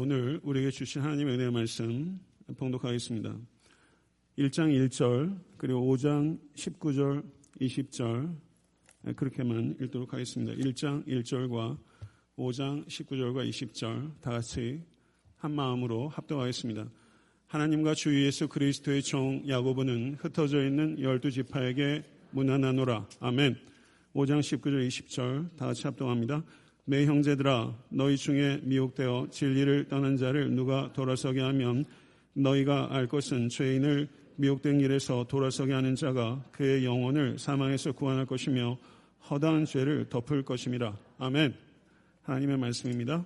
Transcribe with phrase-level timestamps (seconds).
[0.00, 2.20] 오늘 우리에게 주신 하나님의 은혜의 말씀
[2.56, 3.36] 봉독하겠습니다.
[4.38, 7.24] 1장 1절 그리고 5장 19절
[7.60, 8.32] 20절
[9.16, 10.52] 그렇게만 읽도록 하겠습니다.
[10.52, 11.76] 1장 1절과
[12.36, 14.84] 5장 19절과 20절 다 같이
[15.34, 16.88] 한 마음으로 합동하겠습니다.
[17.48, 23.08] 하나님과 주 예수 그리스도의 종 야고보는 흩어져 있는 열두 지파에게 문안하노라.
[23.18, 23.56] 아멘.
[24.14, 26.44] 5장 19절 20절 다 같이 합동합니다.
[26.88, 31.84] 내 형제들아 너희 중에 미혹되어 진리를 떠난 자를 누가 돌아서게 하면
[32.32, 38.78] 너희가 알 것은 죄인을 미혹된 길에서 돌아서게 하는 자가 그의 영혼을 사망에서 구원할 것이며
[39.28, 40.96] 허다한 죄를 덮을 것임이라.
[41.18, 41.54] 아멘.
[42.22, 43.22] 하나님의 말씀입니다.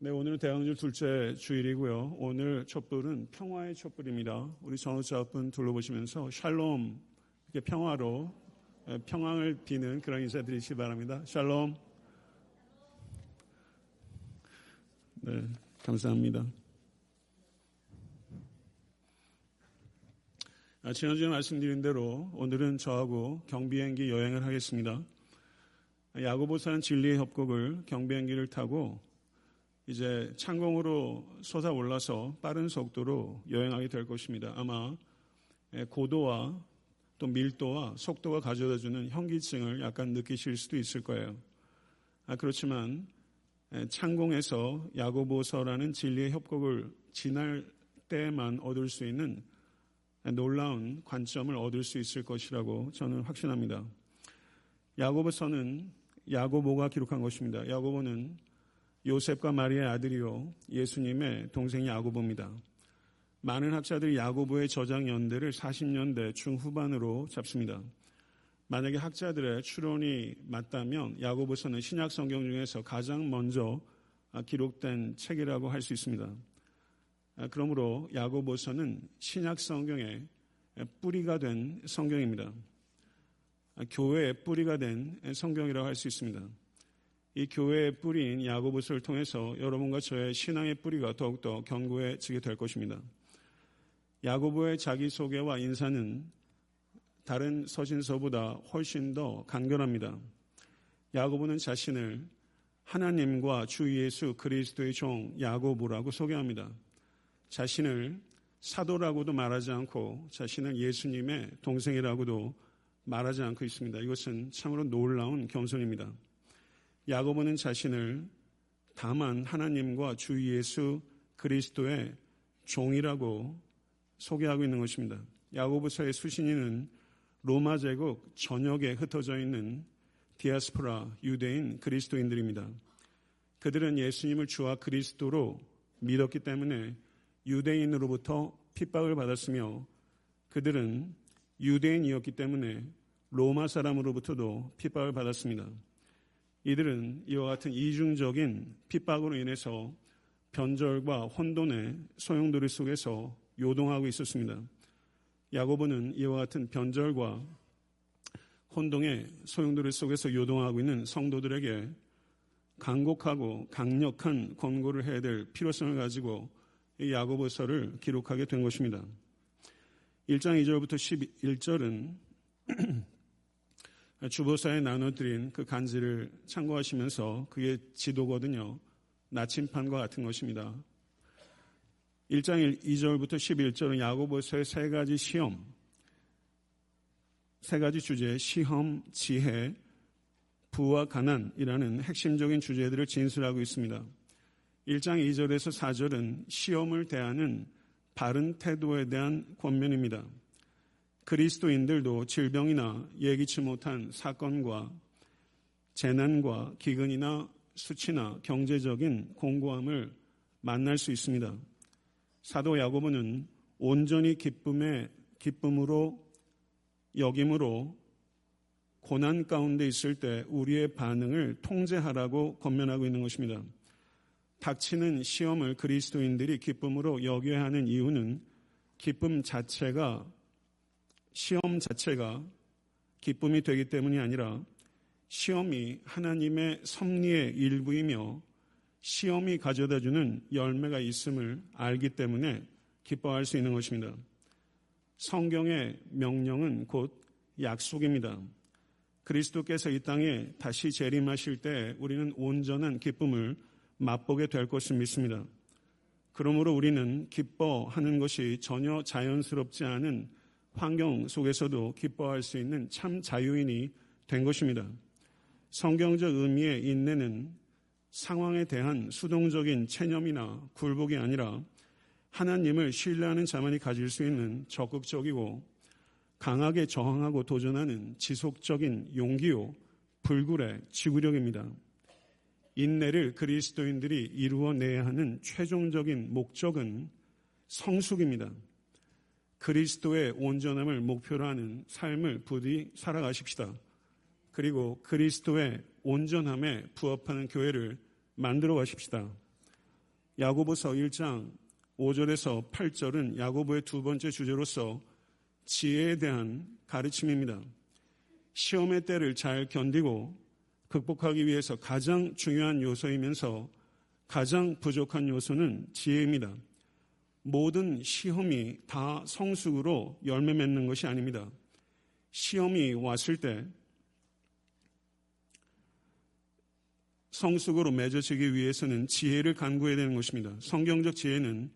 [0.00, 2.16] 네, 오늘은 대항주 둘째 주일이고요.
[2.18, 4.50] 오늘 촛불은 평화의 촛불입니다.
[4.60, 7.00] 우리 전우자분 둘러보시면서 샬롬,
[7.54, 8.43] 이렇게 평화로
[9.06, 11.22] 평황을 비는 그런 인사 드리시기 바랍니다.
[11.24, 11.74] 샬롬.
[15.22, 15.48] 네,
[15.82, 16.46] 감사합니다.
[20.82, 25.02] 아, 지난주에 말씀드린 대로 오늘은 저하고 경비행기 여행을 하겠습니다.
[26.14, 29.00] 야고보사는 진리의 협곡을 경비행기를 타고
[29.86, 34.52] 이제 창공으로 솟아 올라서 빠른 속도로 여행하게 될 것입니다.
[34.56, 34.94] 아마
[35.88, 36.62] 고도와
[37.18, 41.36] 또 밀도와 속도가 가져다주는 현기증을 약간 느끼실 수도 있을 거예요.
[42.26, 43.06] 아, 그렇지만
[43.88, 47.64] 창공에서 야고보서라는 진리의 협곡을 지날
[48.08, 49.42] 때만 얻을 수 있는
[50.32, 53.84] 놀라운 관점을 얻을 수 있을 것이라고 저는 확신합니다.
[54.98, 55.90] 야고보서는
[56.30, 57.68] 야고보가 기록한 것입니다.
[57.68, 58.36] 야고보는
[59.06, 62.50] 요셉과 마리아의 아들이요 예수님의 동생 야고보입니다.
[63.46, 67.82] 많은 학자들이 야고보의 저장 연대를 40년대 중후반으로 잡습니다.
[68.68, 73.82] 만약에 학자들의 추론이 맞다면 야고보서는 신약 성경 중에서 가장 먼저
[74.46, 76.34] 기록된 책이라고 할 수 있습니다.
[77.50, 80.26] 그러므로 야고보서는 신약 성경의
[81.02, 82.50] 뿌리가 된 성경입니다.
[83.90, 86.40] 교회의 뿌리가 된 성경이라고 할 수 있습니다.
[87.34, 93.02] 이 교회의 뿌리인 야고보서를 통해서 여러분과 저의 신앙의 뿌리가 더욱더 견고해지게 될 것입니다.
[94.24, 96.24] 야고보의 자기소개와 인사는
[97.24, 100.18] 다른 서신서보다 훨씬 더 간결합니다.
[101.14, 102.26] 야고보는 자신을
[102.84, 106.70] 하나님과 주 예수 그리스도의 종 야고보라고 소개합니다.
[107.50, 108.18] 자신을
[108.60, 112.54] 사도라고도 말하지 않고 자신은 예수님의 동생이라고도
[113.04, 113.98] 말하지 않고 있습니다.
[113.98, 116.10] 이것은 참으로 놀라운 겸손입니다.
[117.10, 118.26] 야고보는 자신을
[118.94, 121.02] 다만 하나님과 주 예수
[121.36, 122.16] 그리스도의
[122.64, 123.73] 종이라고
[124.18, 125.22] 소개하고 있는 것입니다.
[125.54, 126.88] 야고보서의 수신인은
[127.42, 129.84] 로마 제국 전역에 흩어져 있는
[130.38, 132.68] 디아스포라 유대인 그리스도인들입니다.
[133.60, 135.60] 그들은 예수님을 주와 그리스도로
[136.00, 136.94] 믿었기 때문에
[137.46, 139.86] 유대인으로부터 핍박을 받았으며
[140.48, 141.14] 그들은
[141.60, 142.84] 유대인이었기 때문에
[143.30, 145.68] 로마 사람으로부터도 핍박을 받았습니다.
[146.64, 149.92] 이들은 이와 같은 이중적인 핍박으로 인해서
[150.52, 154.60] 변절과 혼돈의 소용돌이 속에서 요동하고 있었습니다.
[155.52, 157.46] 야고보는 이와 같은 변절과
[158.74, 161.88] 혼동의 소용돌이 속에서 요동하고 있는 성도들에게
[162.78, 166.50] 강곡하고 강력한 권고를 해야 될 필요성을 가지고
[166.98, 169.04] 이 야고보서를 기록하게 된 것입니다.
[170.28, 172.16] 1장 2절부터 11절은
[174.30, 178.80] 주보사에 나눠드린 그 간지를 참고하시면서 그게 지도거든요.
[179.28, 180.74] 나침판과 같은 것입니다.
[182.34, 185.64] 1장 2절부터 11절은 야고보서의 세 가지 시험,
[187.60, 189.72] 세 가지 주제, 시험, 지혜,
[190.72, 194.04] 부와 가난이라는 핵심적인 주제들을 진술하고 있습니다.
[194.88, 197.66] 1장 2절에서 4절은 시험을 대하는
[198.16, 200.24] 바른 태도에 대한 권면입니다.
[201.24, 204.90] 그리스도인들도 질병이나 예기치 못한 사건과
[205.94, 210.12] 재난과 기근이나 수치나 경제적인 공고함을
[210.62, 211.56] 만날 수 있습니다.
[212.44, 213.48] 사도 야고보는
[213.78, 215.08] 온전히 기쁨의
[215.38, 216.22] 기쁨으로
[217.16, 217.98] 여김으로
[219.00, 223.62] 고난 가운데 있을 때 우리의 반응을 통제하라고 권면하고 있는 것입니다.
[224.60, 228.42] 닥치는 시험을 그리스도인들이 기쁨으로 여겨야 하는 이유는
[228.98, 230.30] 기쁨 자체가
[231.32, 232.44] 시험 자체가
[233.22, 234.62] 기쁨이 되기 때문이 아니라
[235.28, 238.42] 시험이 하나님의 섭리의 일부이며
[239.06, 242.62] 시험이 가져다 주는 열매가 있음을 알기 때문에
[243.04, 244.16] 기뻐할 수 있는 것입니다.
[245.18, 247.14] 성경의 명령은 곧
[247.60, 248.40] 약속입니다.
[249.24, 253.56] 그리스도께서 이 땅에 다시 재림하실 때 우리는 온전한 기쁨을
[253.98, 255.44] 맛보게 될 것을 믿습니다.
[256.32, 260.30] 그러므로 우리는 기뻐하는 것이 전혀 자연스럽지 않은
[260.72, 263.92] 환경 속에서도 기뻐할 수 있는 참 자유인이
[264.26, 264.90] 된 것입니다.
[265.72, 267.63] 성경적 의미의 인내는
[268.14, 271.60] 상황에 대한 수동적인 체념이나 굴복이 아니라
[272.30, 275.60] 하나님을 신뢰하는 자만이 가질 수 있는 적극적이고
[276.38, 279.74] 강하게 저항하고 도전하는 지속적인 용기요,
[280.22, 281.68] 불굴의 지구력입니다.
[282.76, 287.10] 인내를 그리스도인들이 이루어내야 하는 최종적인 목적은
[287.66, 288.48] 성숙입니다.
[289.58, 293.74] 그리스도의 온전함을 목표로 하는 삶을 부디 살아가십시다.
[294.54, 297.98] 그리고 그리스도의 온전함에 부합하는 교회를
[298.36, 299.28] 만들어 가십시다.
[300.38, 301.50] 야고보서 1장
[301.98, 305.02] 5절에서 8절은 야고보의 두 번째 주제로서
[305.64, 307.60] 지혜에 대한 가르침입니다.
[308.54, 310.32] 시험의 때를 잘 견디고
[310.86, 313.68] 극복하기 위해서 가장 중요한 요소이면서
[314.28, 316.56] 가장 부족한 요소는 지혜입니다.
[317.42, 321.50] 모든 시험이 다 성숙으로 열매 맺는 것이 아닙니다.
[322.30, 323.66] 시험이 왔을 때
[327.34, 330.56] 성숙으로 맺어지기 위해서는 지혜를 간구해야 되는 것입니다.
[330.60, 331.68] 성경적 지혜는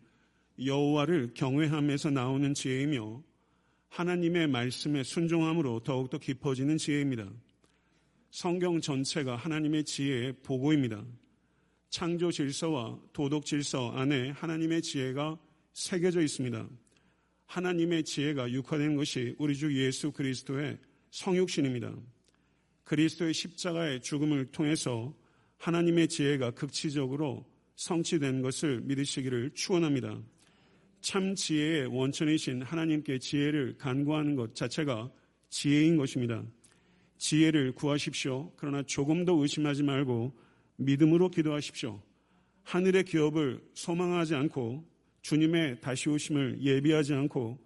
[0.63, 3.21] 여호와를 경외함에서 나오는 지혜이며
[3.89, 7.29] 하나님의 말씀에 순종함으로 더욱더 깊어지는 지혜입니다.
[8.31, 11.03] 성경 전체가 하나님의 지혜의 보고입니다.
[11.89, 15.37] 창조 질서와 도덕 질서 안에 하나님의 지혜가
[15.73, 16.69] 새겨져 있습니다.
[17.47, 20.77] 하나님의 지혜가 육화된 것이 우리 주 예수 그리스도의
[21.11, 21.93] 성육신입니다.
[22.85, 25.18] 그리스도의 십자가의 죽음을 통해서
[25.59, 27.45] 하나님의 지혜가 극치적으로
[27.75, 30.21] 성취된 것을 믿으시기를 축원합니다.
[31.01, 35.11] 참 지혜의 원천이신 하나님께 지혜를 간구하는 것 자체가
[35.49, 36.43] 지혜인 것입니다.
[37.17, 38.51] 지혜를 구하십시오.
[38.55, 40.33] 그러나 조금 더 의심하지 말고
[40.77, 42.01] 믿음으로 기도하십시오.
[42.63, 44.85] 하늘의 기업을 소망하지 않고
[45.21, 47.59] 주님의 다시 오심을 예비하지 않고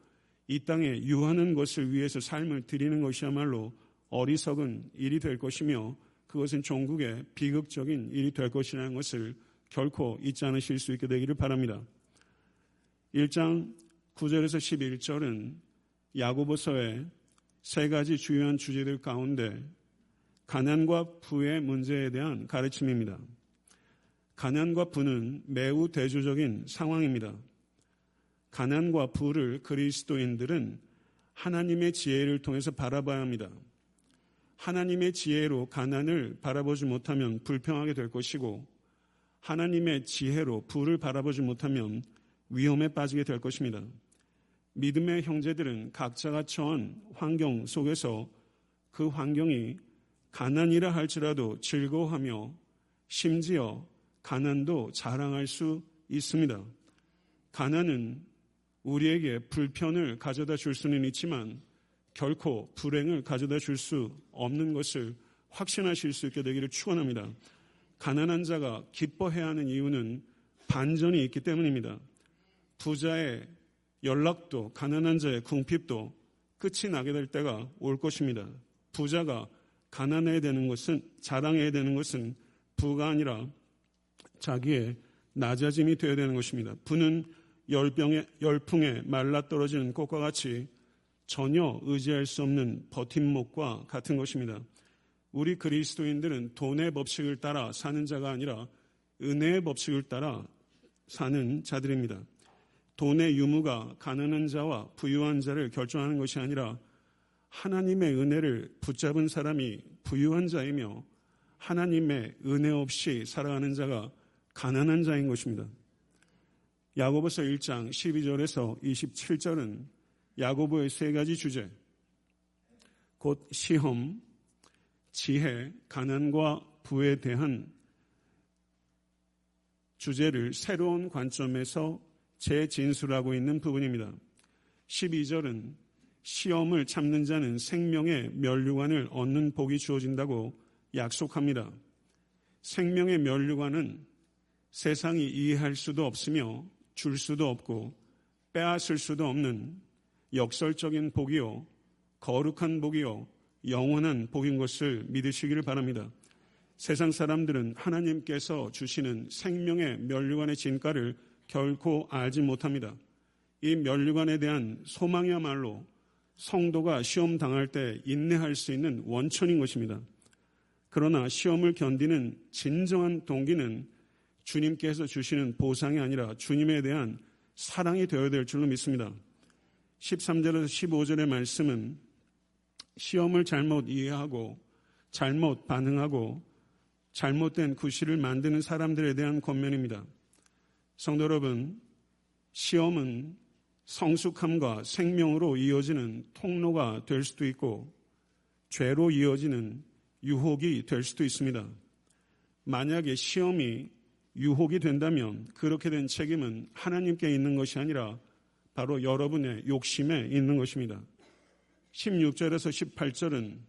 [0.48, 3.74] 이 땅에 유하는 것을 위해서 삶을 드리는 것이야말로
[4.10, 5.96] 어리석은 일이 될 것이며
[6.34, 9.36] 그것은 종국의 비극적인 일이 될 것이라는 것을
[9.70, 11.80] 결코 잊지 않으실 수 있게 되기를 바랍니다.
[13.14, 13.72] 1장
[14.16, 15.54] 9절에서 11절은
[16.18, 17.06] 야고보서의
[17.62, 19.64] 세 가지 주요한 주제들 가운데
[20.48, 23.20] 가난과 부의 문제에 대한 가르침입니다.
[24.36, 27.38] 가난과 부는 매우 대조적인 상황입니다.
[28.50, 30.80] 가난과 부를 그리스도인들은
[31.34, 33.52] 하나님의 지혜를 통해서 바라봐야 합니다.
[34.58, 38.66] 하나님의 지혜로 가난을 바라보지 못하면 불평하게 될 것이고
[39.40, 42.02] 하나님의 지혜로 부를 바라보지 못하면
[42.50, 43.84] 위험에 빠지게 될 것입니다.
[44.74, 48.30] 믿음의 형제들은 각자가 처한 환경 속에서
[48.92, 49.78] 그 환경이
[50.32, 52.54] 가난이라 할지라도 즐거워하며
[53.08, 53.86] 심지어
[54.24, 56.64] 가난도 자랑할 수 있습니다.
[57.52, 58.26] 가난은
[58.84, 61.62] 우리에게 불편을 가져다 줄 수는 있지만
[62.14, 65.16] 결코 불행을 가져다 줄 수 없는 것을
[65.50, 67.32] 확신하실 수 있게 되기를 축원합니다.
[68.00, 70.24] 가난한 자가 기뻐해야 하는 이유는
[70.68, 72.00] 반전이 있기 때문입니다.
[72.78, 73.48] 부자의
[74.04, 76.14] 연락도 가난한 자의 궁핍도
[76.58, 78.50] 끝이 나게 될 때가 올 것입니다.
[78.92, 79.48] 부자가
[79.92, 82.36] 가난해야 되는 것은 자랑해야 되는 것은
[82.76, 83.48] 부가 아니라
[84.40, 84.98] 자기의
[85.34, 86.76] 낮아짐이 되어야 되는 것입니다.
[86.84, 87.26] 부는
[87.70, 90.68] 열병에, 열풍에 말라 떨어지는 꽃과 같이
[91.26, 94.60] 전혀 의지할 수 없는 버팀목과 같은 것입니다.
[95.32, 98.68] 우리 그리스도인들은 돈의 법칙을 따라 사는 자가 아니라
[99.22, 100.46] 은혜의 법칙을 따라
[101.08, 102.24] 사는 자들입니다.
[102.96, 106.78] 돈의 유무가 가난한 자와 부유한 자를 결정하는 것이 아니라
[107.50, 111.04] 하나님의 은혜를 붙잡은 사람이 부유한 자이며
[111.58, 114.12] 하나님의 은혜 없이 살아가는 자가
[114.54, 115.68] 가난한 자인 것입니다.
[116.98, 119.86] 야고보서 1장 12절에서 27절은
[120.38, 121.70] 야고보의 세 가지 주제,
[123.18, 124.22] 곧 시험,
[125.12, 127.72] 지혜, 가난과 부에 대한
[129.98, 132.02] 주제를 새로운 관점에서
[132.40, 134.14] 재진술하고 있는 부분입니다.
[134.88, 135.76] 12절은
[136.24, 140.60] 시험을 참는 자는 생명의 면류관을 얻는 복이 주어진다고
[140.96, 141.72] 약속합니다.
[142.62, 144.06] 생명의 면류관은
[144.72, 147.96] 세상이 이해할 수도 없으며 줄 수도 없고
[148.54, 149.80] 빼앗을 수도 없는
[150.34, 151.66] 역설적인 복이요,
[152.20, 153.28] 거룩한 복이요,
[153.68, 156.12] 영원한 복인 것을 믿으시기를 바랍니다.
[156.78, 161.16] 세상 사람들은 하나님께서 주시는 생명의 면류관의 진가를
[161.48, 162.96] 결코 알지 못합니다.
[163.62, 165.86] 이 면류관에 대한 소망이야말로
[166.36, 170.02] 성도가 시험 당할 때 인내할 수 있는 원천인 것입니다.
[170.90, 173.88] 그러나 시험을 견디는 진정한 동기는
[174.44, 177.18] 주님께서 주시는 보상이 아니라 주님에 대한
[177.56, 179.14] 사랑이 되어야 될 줄로 믿습니다.
[180.04, 181.98] 13절에서 15절의 말씀은
[182.98, 184.60] 시험을 잘못 이해하고
[185.12, 186.44] 잘못 반응하고
[187.14, 190.06] 잘못된 구실을 만드는 사람들에 대한 권면입니다.
[190.98, 191.80] 성도 여러분,
[192.52, 193.38] 시험은
[193.86, 197.94] 성숙함과 생명으로 이어지는 통로가 될 수도 있고
[198.68, 199.84] 죄로 이어지는
[200.22, 201.66] 유혹이 될 수도 있습니다.
[202.66, 203.90] 만약에 시험이
[204.36, 208.20] 유혹이 된다면 그렇게 된 책임은 하나님께 있는 것이 아니라
[208.74, 211.02] 바로 여러분의 욕심에 있는 것입니다.
[211.92, 213.60] 16절에서 18절은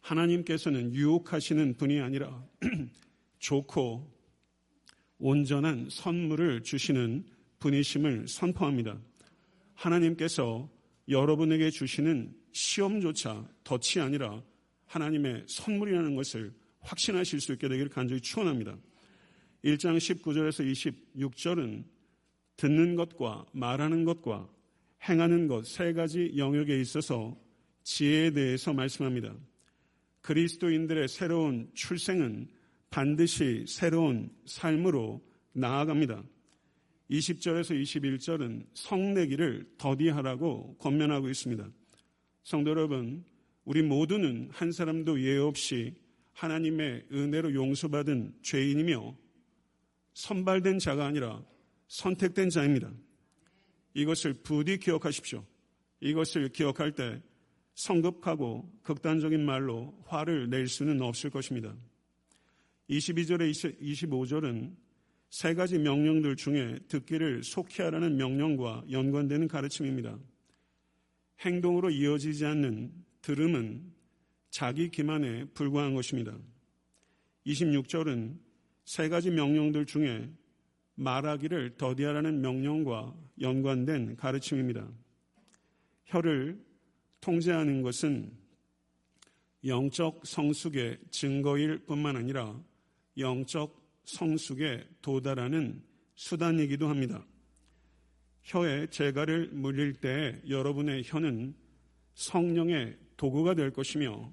[0.00, 2.44] 하나님께서는 유혹하시는 분이 아니라
[3.38, 4.10] 좋고
[5.18, 7.24] 온전한 선물을 주시는
[7.58, 9.00] 분이심을 선포합니다.
[9.74, 10.68] 하나님께서
[11.08, 14.42] 여러분에게 주시는 시험조차 덫이 아니라
[14.86, 18.76] 하나님의 선물이라는 것을 확신하실 수 있게 되기를 간절히 축원합니다.
[19.64, 21.84] 1장 19절에서 26절은
[22.56, 24.48] 듣는 것과 말하는 것과
[25.08, 27.36] 행하는 것 세 가지 영역에 있어서
[27.82, 29.34] 지혜에 대해서 말씀합니다.
[30.20, 32.48] 그리스도인들의 새로운 출생은
[32.90, 35.20] 반드시 새로운 삶으로
[35.52, 36.22] 나아갑니다.
[37.10, 41.68] 20절에서 21절은 성내기를 더디하라고 권면하고 있습니다.
[42.44, 43.24] 성도 여러분,
[43.64, 45.94] 우리 모두는 한 사람도 예외 없이
[46.32, 49.16] 하나님의 은혜로 용서받은 죄인이며
[50.14, 51.44] 선발된 자가 아니라
[51.92, 52.90] 선택된 자입니다.
[53.92, 55.44] 이것을 부디 기억하십시오.
[56.00, 57.20] 이것을 기억할 때
[57.74, 61.76] 성급하고 극단적인 말로 화를 낼 수는 없을 것입니다.
[62.88, 64.74] 22절에 25절은
[65.28, 70.18] 세 가지 명령들 중에 듣기를 속히 하라는 명령과 연관되는 가르침입니다.
[71.40, 73.92] 행동으로 이어지지 않는 들음은
[74.48, 76.38] 자기 기만에 불과한 것입니다.
[77.46, 78.38] 26절은
[78.86, 80.30] 세 가지 명령들 중에
[80.94, 84.88] 말하기를 더디하라는 명령과 연관된 가르침입니다.
[86.04, 86.62] 혀를
[87.20, 88.32] 통제하는 것은
[89.64, 92.60] 영적 성숙의 증거일 뿐만 아니라
[93.16, 95.82] 영적 성숙에 도달하는
[96.14, 97.24] 수단이기도 합니다.
[98.42, 101.54] 혀에 재갈을 물릴 때 여러분의 혀는
[102.14, 104.30] 성령의 도구가 될 것이며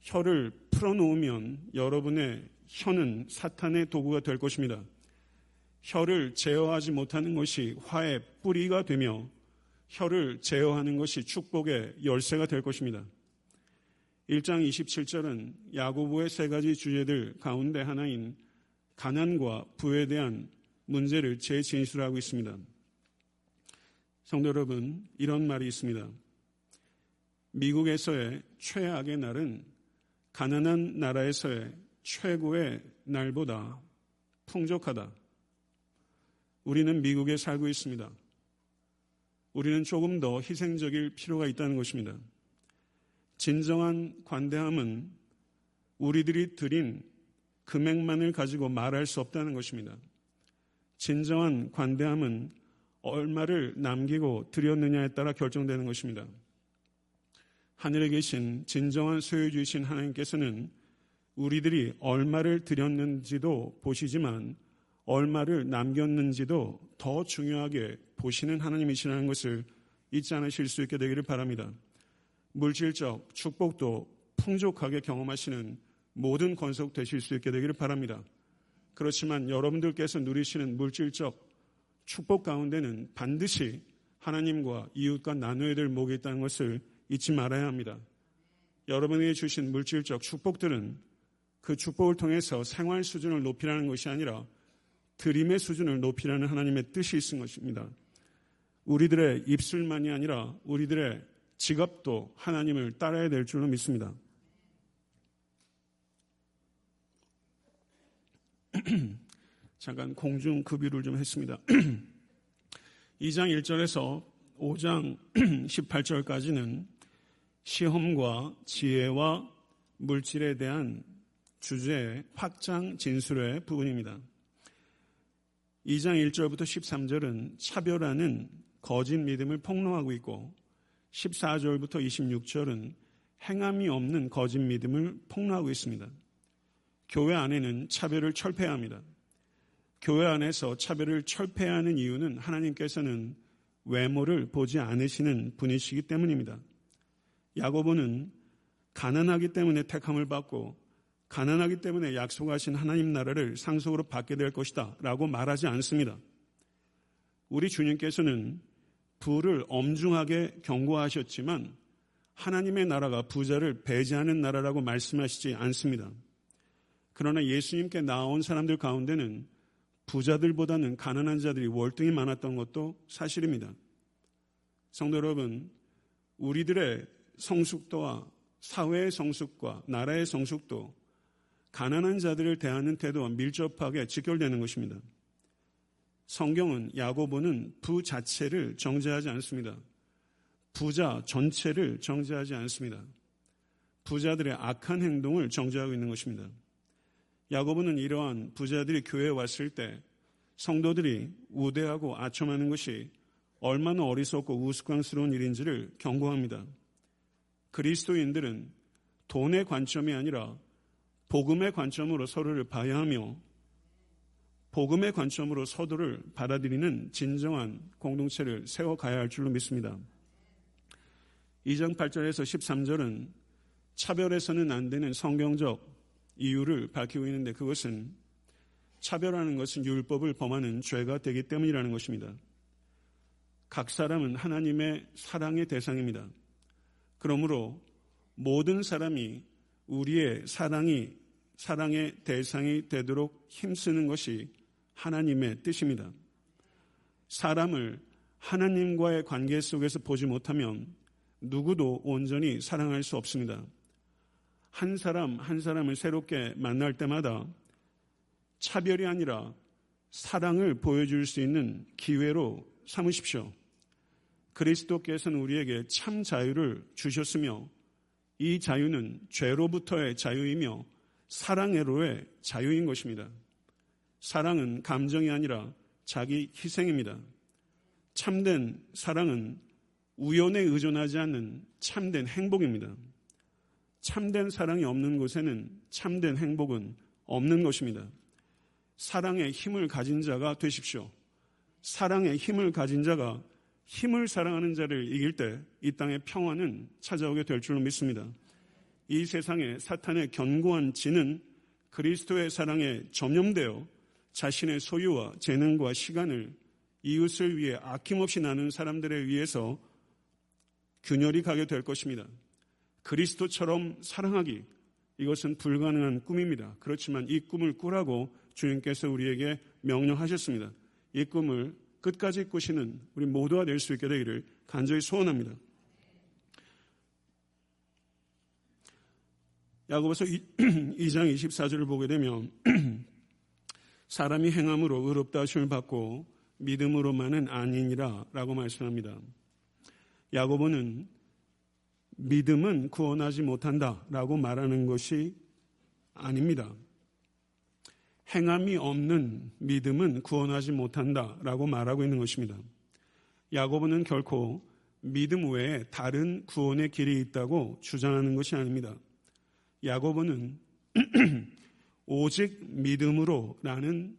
[0.00, 4.82] 혀를 풀어놓으면 여러분의 혀는 사탄의 도구가 될 것입니다.
[5.84, 9.28] 혀를 제어하지 못하는 것이 화의 뿌리가 되며
[9.88, 13.04] 혀를 제어하는 것이 축복의 열쇠가 될 것입니다.
[14.30, 18.34] 1장 27절은 야고보의 세 가지 주제들 가운데 하나인
[18.96, 20.48] 가난과 부에 대한
[20.86, 22.56] 문제를 재진술하고 있습니다.
[24.24, 26.08] 성도 여러분, 이런 말이 있습니다.
[27.52, 29.64] 미국에서의 최악의 날은
[30.32, 33.78] 가난한 나라에서의 최고의 날보다
[34.46, 35.23] 풍족하다.
[36.64, 38.10] 우리는 미국에 살고 있습니다.
[39.52, 42.18] 우리는 조금 더 희생적일 필요가 있다는 것입니다.
[43.36, 45.10] 진정한 관대함은
[45.98, 47.02] 우리들이 드린
[47.64, 49.96] 금액만을 가지고 말할 수 없다는 것입니다.
[50.96, 52.52] 진정한 관대함은
[53.02, 56.26] 얼마를 남기고 드렸느냐에 따라 결정되는 것입니다.
[57.76, 60.70] 하늘에 계신 진정한 소유주이신 하나님께서는
[61.36, 64.56] 우리들이 얼마를 드렸는지도 보시지만
[65.06, 69.64] 얼마를 남겼는지도 더 중요하게 보시는 하나님이시라는 것을
[70.10, 71.72] 잊지 않으실 수 있게 되기를 바랍니다.
[72.52, 75.78] 물질적 축복도 풍족하게 경험하시는
[76.14, 78.22] 모든 권속 되실 수 있게 되기를 바랍니다.
[78.94, 81.52] 그렇지만 여러분들께서 누리시는 물질적
[82.06, 83.82] 축복 가운데는 반드시
[84.18, 87.98] 하나님과 이웃과 나누어야 될 목이 있다는 것을 잊지 말아야 합니다.
[88.88, 90.98] 여러분에게 주신 물질적 축복들은
[91.60, 94.46] 그 축복을 통해서 생활 수준을 높이라는 것이 아니라
[95.16, 97.88] 드림의 수준을 높이라는 하나님의 뜻이 있은 것입니다.
[98.84, 101.22] 우리들의 입술만이 아니라 우리들의
[101.56, 104.12] 직업도 하나님을 따라야 될 줄로 믿습니다.
[109.78, 111.58] 잠깐 공중 급유를 좀 했습니다.
[113.20, 114.24] 2장 1절에서
[114.58, 116.86] 5장 18절까지는
[117.64, 119.50] 시험과 지혜와
[119.98, 121.02] 물질에 대한
[121.60, 124.20] 주제의 확장 진술의 부분입니다.
[125.86, 128.48] 2장 1절부터 13절은 차별하는
[128.80, 130.54] 거짓 믿음을 폭로하고 있고
[131.12, 132.94] 14절부터 26절은
[133.42, 136.10] 행함이 없는 거짓 믿음을 폭로하고 있습니다.
[137.10, 139.02] 교회 안에는 차별을 철폐해야 합니다.
[140.00, 143.36] 교회 안에서 차별을 철폐하는 이유는 하나님께서는
[143.84, 146.58] 외모를 보지 않으시는 분이시기 때문입니다.
[147.58, 148.32] 야고보는
[148.94, 150.83] 가난하기 때문에 택함을 받고
[151.34, 156.16] 가난하기 때문에 약속하신 하나님 나라를 상속으로 받게 될 것이다 라고 말하지 않습니다.
[157.48, 158.60] 우리 주님께서는
[159.18, 161.76] 부를 엄중하게 경고하셨지만
[162.34, 166.08] 하나님의 나라가 부자를 배제하는 나라라고 말씀하시지 않습니다.
[167.12, 169.48] 그러나 예수님께 나온 사람들 가운데는
[170.06, 173.74] 부자들보다는 가난한 자들이 월등히 많았던 것도 사실입니다.
[174.92, 175.68] 성도 여러분,
[176.36, 177.04] 우리들의
[177.38, 178.24] 성숙도와
[178.60, 180.94] 사회의 성숙과 나라의 성숙도
[181.74, 184.96] 가난한 자들을 대하는 태도와 밀접하게 직결되는 것입니다.
[186.26, 189.76] 성경은 야고보는 부 자체를 정죄하지 않습니다.
[190.72, 193.04] 부자 전체를 정죄하지 않습니다.
[194.04, 196.48] 부자들의 악한 행동을 정죄하고 있는 것입니다.
[197.50, 200.00] 야고보는 이러한 부자들이 교회에 왔을 때
[200.56, 203.10] 성도들이 우대하고 아첨하는 것이
[203.58, 206.64] 얼마나 어리석고 우스꽝스러운 일인지를 경고합니다.
[207.72, 208.70] 그리스도인들은
[209.26, 210.56] 돈의 관점이 아니라
[211.28, 213.36] 복음의 관점으로 서로를 봐야 하며
[214.70, 219.96] 복음의 관점으로 서로를 받아들이는 진정한 공동체를 세워가야 할 줄로 믿습니다.
[221.66, 223.28] 2장 8절에서 13절은
[223.94, 225.94] 차별해서는 안 되는 성경적
[226.36, 228.12] 이유를 밝히고 있는데 그것은
[229.00, 232.34] 차별하는 것은 율법을 범하는 죄가 되기 때문이라는 것입니다.
[233.68, 236.28] 각 사람은 하나님의 사랑의 대상입니다.
[237.18, 237.80] 그러므로
[238.34, 239.44] 모든 사람이
[239.86, 241.16] 우리의 사랑이
[241.56, 244.52] 사랑의 대상이 되도록 힘쓰는 것이
[244.94, 246.12] 하나님의 뜻입니다.
[247.28, 248.00] 사람을
[248.38, 250.94] 하나님과의 관계 속에서 보지 못하면
[251.40, 253.64] 누구도 온전히 사랑할 수 없습니다.
[254.70, 257.46] 한 사람 한 사람을 새롭게 만날 때마다
[258.58, 259.54] 차별이 아니라
[260.10, 263.52] 사랑을 보여줄 수 있는 기회로 삼으십시오.
[264.52, 267.68] 그리스도께서는 우리에게 참 자유를 주셨으며
[268.38, 270.84] 이 자유는 죄로부터의 자유이며
[271.28, 273.28] 사랑으로의 자유인 것입니다.
[274.20, 275.72] 사랑은 감정이 아니라
[276.04, 277.18] 자기 희생입니다.
[278.14, 279.58] 참된 사랑은
[280.16, 282.94] 우연에 의존하지 않는 참된 행복입니다.
[284.00, 286.94] 참된 사랑이 없는 곳에는 참된 행복은
[287.26, 288.06] 없는 것입니다.
[288.96, 291.10] 사랑의 힘을 가진 자가 되십시오.
[291.82, 293.42] 사랑의 힘을 가진 자가
[293.86, 298.26] 힘을 사랑하는 자를 이길 때 이 땅의 평화는 찾아오게 될 줄로 믿습니다.
[299.06, 301.42] 이 세상에 사탄의 견고한 진은
[301.90, 303.86] 그리스도의 사랑에 점염되어
[304.32, 306.54] 자신의 소유와 재능과 시간을
[307.02, 309.78] 이웃을 위해 아낌없이 나눈 사람들에 의해서
[311.02, 312.26] 균열이 가게 될 것입니다.
[313.02, 314.64] 그리스도처럼 사랑하기
[315.18, 316.76] 이것은 불가능한 꿈입니다.
[316.80, 320.72] 그렇지만 이 꿈을 꾸라고 주님께서 우리에게 명령하셨습니다.
[321.12, 325.54] 이 꿈을 끝까지 꾸시는 우리 모두가 될 수 있게 되기를 간절히 소원합니다.
[329.88, 332.50] 야고보서 2장 24절을 보게 되면
[334.08, 336.26] 사람이 행함으로 의롭다 하심을 받고
[336.58, 339.18] 믿음으로만은 아니니라 라고 말씀합니다.
[340.32, 341.08] 야고보는
[342.16, 345.34] 믿음은 구원하지 못한다 라고 말하는 것이
[346.12, 346.74] 아닙니다.
[348.32, 352.56] 행함이 없는 믿음은 구원하지 못한다 라고 말하고 있는 것입니다.
[353.52, 354.66] 야고보는 결코
[355.00, 358.96] 믿음 외에 다른 구원의 길이 있다고 주장하는 것이 아닙니다.
[359.84, 360.58] 야고보는
[362.06, 364.16] 오직 믿음으로 라는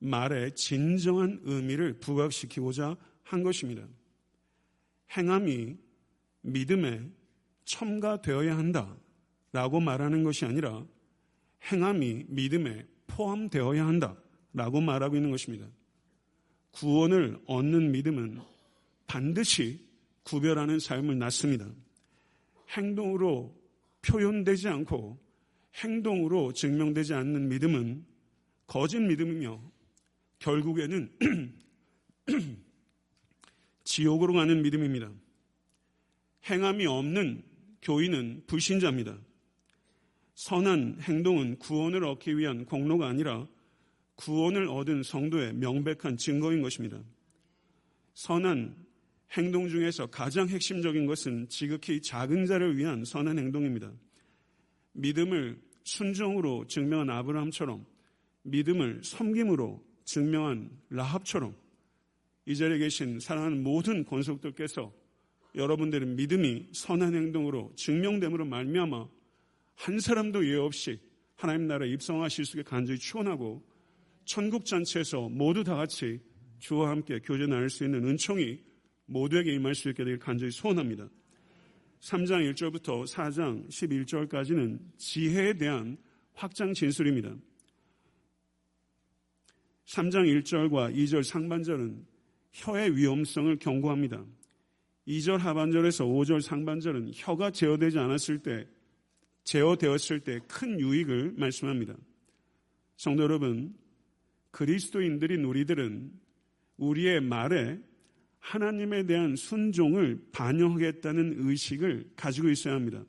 [0.00, 3.86] 말의 진정한 의미를 부각시키고자 한 것입니다.
[5.16, 5.76] 행함이
[6.42, 7.08] 믿음에
[7.64, 10.84] 첨가되어야 한다라고 말하는 것이 아니라
[11.70, 14.16] 행함이 믿음에 포함되어야 한다
[14.52, 15.66] 라고 말하고 있는 것입니다.
[16.72, 18.40] 구원을 얻는 믿음은
[19.06, 19.84] 반드시
[20.22, 21.68] 구별하는 삶을 낳습니다.
[22.70, 23.54] 행동으로
[24.02, 25.18] 표현되지 않고
[25.74, 28.04] 행동으로 증명되지 않는 믿음은
[28.66, 29.60] 거짓 믿음이며
[30.38, 31.10] 결국에는
[33.84, 35.10] 지옥으로 가는 믿음입니다.
[36.48, 37.42] 행함이 없는
[37.82, 39.18] 교인은 불신자입니다.
[40.38, 43.48] 선한 행동은 구원을 얻기 위한 공로가 아니라
[44.14, 47.02] 구원을 얻은 성도의 명백한 증거인 것입니다.
[48.14, 48.76] 선한
[49.32, 53.92] 행동 중에서 가장 핵심적인 것은 지극히 작은 자를 위한 선한 행동입니다.
[54.92, 57.84] 믿음을 순종으로 증명한 아브라함처럼
[58.42, 61.56] 믿음을 섬김으로 증명한 라합처럼
[62.46, 64.92] 이 자리에 계신 사랑하는 모든 권속들께서
[65.56, 69.17] 여러분들의 믿음이 선한 행동으로 증명됨으로 말미암아
[69.78, 70.98] 한 사람도 예외 없이
[71.36, 73.64] 하나님 나라에 입성하실 수 있게 간절히 추원하고
[74.24, 76.20] 천국 잔치에서 모두 다 같이
[76.58, 78.58] 주와 함께 교제 나눌 수 있는 은총이
[79.06, 81.08] 모두에게 임할 수 있게 되길 간절히 소원합니다.
[82.00, 85.96] 3장 1절부터 4장 11절까지는 지혜에 대한
[86.34, 87.36] 확장 진술입니다.
[89.86, 92.04] 3장 1절과 2절 상반절은
[92.50, 94.24] 혀의 위험성을 경고합니다.
[95.06, 98.66] 2절 하반절에서 5절 상반절은 혀가 제어되지 않았을 때,
[99.48, 101.96] 제어되었을 때 큰 유익을 말씀합니다.
[102.96, 103.74] 성도 여러분,
[104.50, 106.12] 그리스도인들인 우리들은
[106.76, 107.78] 우리의 말에
[108.40, 113.02] 하나님에 대한 순종을 반영하겠다는 의식을 가지고 있어야 합니다.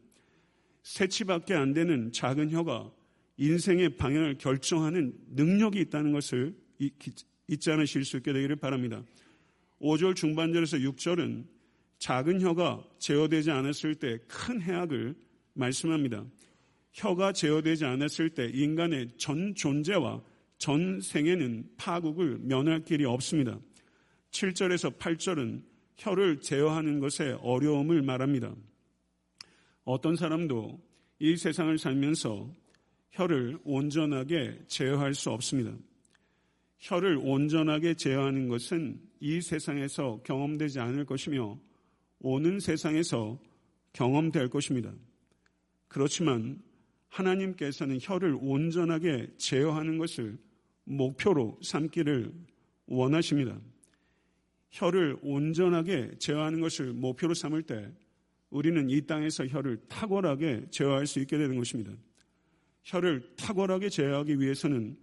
[0.84, 2.90] 새치밖에 안 되는 작은 혀가
[3.38, 9.04] 인생의 방향을 결정하는 능력이 있다는 것을 잊지 않으실 수 있게 되기를 바랍니다.
[9.82, 11.46] 5절 중반절에서 6절은
[11.98, 15.16] 작은 혀가 제어되지 않았을 때 큰 해악을
[15.54, 16.26] 말씀합니다.
[16.94, 20.22] 혀가 제어되지 않았을 때 인간의 전 존재와
[20.58, 23.60] 전 생에는 파국을 면할 길이 없습니다.
[24.32, 25.64] 7절에서 8절은
[25.98, 28.54] 혀를 제어하는 것의 어려움을 말합니다.
[29.84, 30.80] 어떤 사람도
[31.20, 32.54] 이 세상을 살면서
[33.12, 35.76] 혀를 온전하게 제어할 수 없습니다.
[36.80, 41.60] 혀를 온전하게 제어하는 것은 이 세상에서 경험되지 않을 것이며
[42.20, 43.40] 오는 세상에서
[43.94, 44.94] 경험될 것입니다.
[45.90, 46.62] 그렇지만
[47.10, 50.38] 하나님께서는 혀를 온전하게 제어하는 것을
[50.86, 52.32] 목표로 삼기를
[52.86, 53.60] 원하십니다.
[54.70, 57.92] 혀를 온전하게 제어하는 것을 목표로 삼을 때
[58.50, 61.92] 우리는 이 땅에서 혀를 탁월하게 제어할 수 있게 되는 것입니다.
[62.84, 64.98] 혀를 탁월하게 제어하기 위해서는